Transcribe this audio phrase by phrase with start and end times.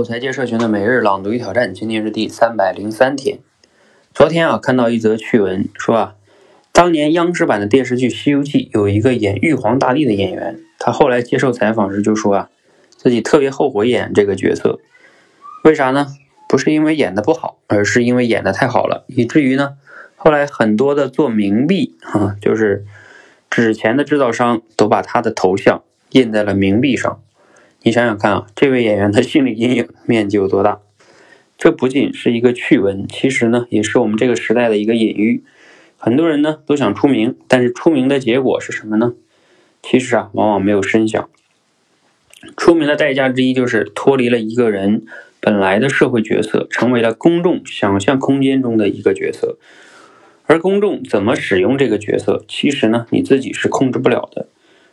[0.00, 3.40] 口才界社群的每日朗读与挑战，今天是第三百零三天。
[4.14, 6.14] 昨天啊，看到一则趣闻，说啊，
[6.72, 12.48] 当年央视版的电视剧《西游记》有一个演玉皇大帝的演员，他后来接受采访时就说啊，
[12.96, 14.80] 自己特别后悔演这个角色，
[15.64, 16.06] 为啥呢？
[16.48, 19.74] 不是因为演的不好，而是因为演的太好了，以至于呢，
[20.16, 22.86] 后来很多的做冥币啊，就是
[23.50, 25.82] 纸钱的制造商都把他的头像
[26.12, 27.20] 印在了冥币上。
[27.82, 30.80] 你想想看啊，这位演员的心理阴影面积有多大？
[31.56, 35.42] 这不仅是一个趣闻，其实呢，也是我们这个时代的一个隐喻。
[35.96, 39.14] 很多人呢都想出名，但是出名的结果是什么呢？
[39.82, 41.30] 其实啊，往往没有深想。
[42.54, 45.06] 出名的代价之一就是脱离了一个人
[45.40, 49.56] 本来的社会角色，成为了公众想象空间中的一个角色。
[50.44, 54.48] 而公众怎么使用这个角色，其实呢，你自己是控制不了的。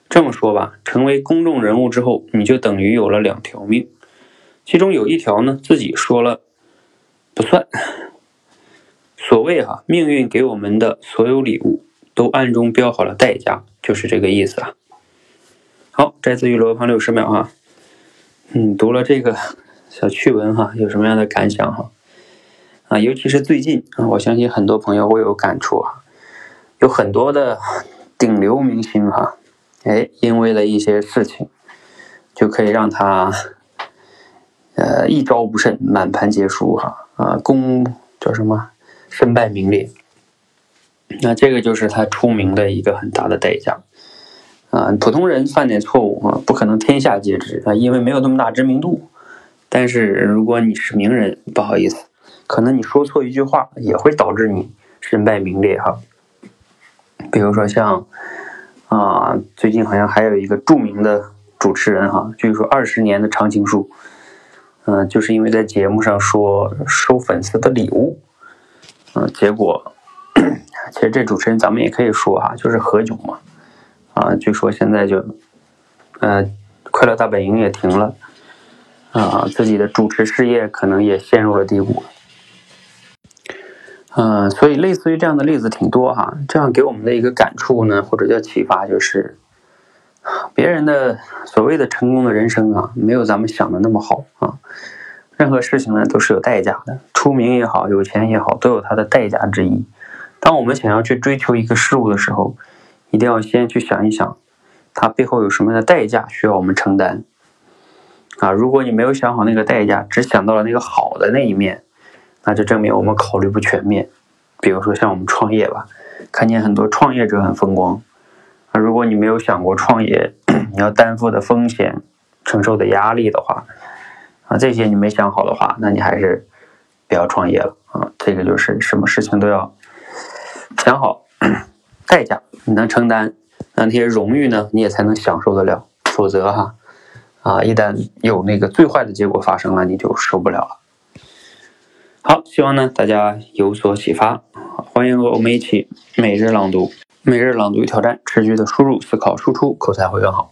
[0.10, 3.88] 这么说吧，成为公众人物之后，你就等于有了两条命，
[4.66, 6.42] 其中有一条呢，自己说了
[7.34, 7.68] 不算。
[9.18, 14.74] 所谓哈，命运给我们的所有礼物，都暗中标好了代价，就是这个意思啊。
[15.92, 17.50] 好，摘自于罗胖六十秒哈。
[18.54, 19.36] 嗯，读了这个
[19.90, 21.92] 小趣闻哈，有什么样的感想哈？
[22.88, 26.04] 啊，尤其是最近啊，我相信很多朋友会有感触啊，
[26.80, 27.60] 有很多的
[28.18, 29.37] 顶流明星哈。
[29.88, 31.48] 哎，因为了一些事情，
[32.36, 33.32] 就可以让他，
[34.76, 37.86] 呃，一招不慎，满盘皆输哈啊，功
[38.20, 38.72] 叫什么，
[39.10, 39.90] 身败名裂。
[41.22, 43.80] 那这个就是他出名的一个很大的代价
[44.72, 44.92] 啊。
[45.00, 49.08] 普通人犯点错误啊，不可能天下皆知啊，因为没有那么大知名度。
[49.70, 52.08] 但是如果你是名人，不好意思，
[52.46, 55.98] 可能你说错一句话，也会导致你身败名裂哈。
[57.32, 58.06] 比如说像。
[58.90, 63.90] 啊，最近好像还有一个著名的主持人哈，据说二十年的常青树，
[64.86, 68.20] 嗯，就是因为在节目上说收粉丝的礼物，
[69.14, 69.92] 嗯，结果
[70.94, 73.40] 其实这主持人咱们也可以说哈，就是何炅嘛，
[74.14, 75.26] 啊，据说现在就，
[76.20, 76.50] 呃，
[76.90, 78.16] 快乐大本营也停了，
[79.12, 82.04] 啊，自己的主持事业可能也陷入了低谷。
[84.20, 86.40] 嗯，所以类似于这样的例子挺多哈。
[86.48, 89.38] 这样给我们的一个感触呢，或者叫启发，就是
[90.56, 94.58] 别人的所谓的成功的人生啊，没有咱们想的那么好啊。
[95.38, 99.86] 任何事情呢都是有代价的，出名也好，有钱也好，都有它的代价之一。
[100.40, 102.56] 当我们想要去追求一个事物的时候，
[103.12, 104.36] 一定要先去想一想，
[104.96, 107.24] 它背后有什么样的代价需要我们承担
[108.40, 108.52] 啊。
[108.52, 111.84] 如果你没有想好那个代价，只想到了那个好的那一面。
[112.48, 114.08] 那就证明我们考虑不全面，
[114.62, 115.86] 比如说像我们创业吧，
[116.32, 118.02] 看见很多创业者很风光，
[118.72, 120.34] 啊，如果你没有想过创业，
[120.72, 122.02] 你要担负的风险、
[122.46, 123.66] 承受的压力的话，
[124.48, 126.48] 啊，这些你没想好的话，那你还是
[127.10, 128.12] 不要创业了啊。
[128.18, 129.76] 这个就是什么事情都要
[130.78, 131.24] 想好，
[132.08, 133.34] 代价你能承担，
[133.76, 136.76] 那那些荣誉呢，你也才能享受得了，否则哈，
[137.42, 140.80] 啊，一旦有那个最坏的结果发生了，你就受不了了。
[142.30, 144.42] 好，希望呢大家有所启发，
[144.84, 146.92] 欢迎和我们一起每日朗读、
[147.22, 150.52] 每日朗读与挑战，持续的输入、思考、输出，口才会更好。